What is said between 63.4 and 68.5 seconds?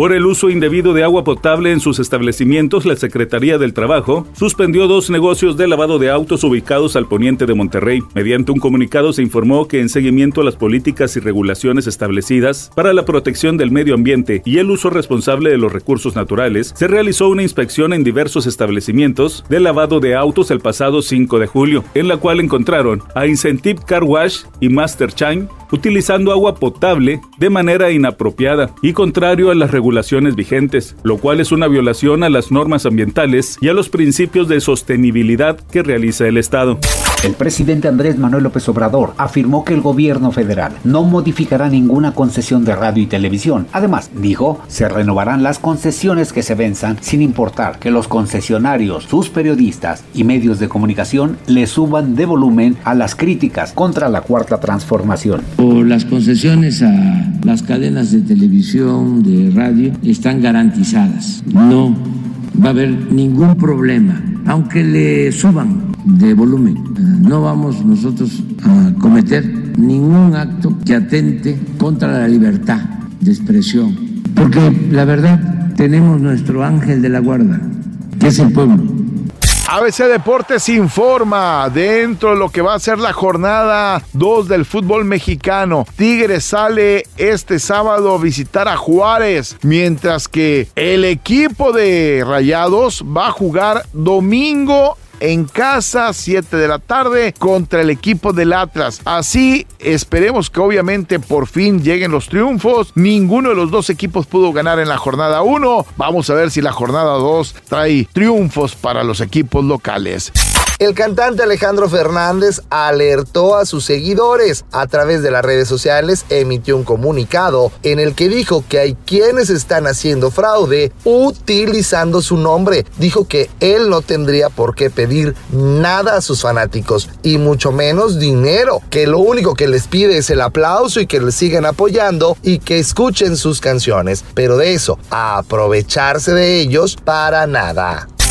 problema, aunque le suban de volumen. No vamos nosotros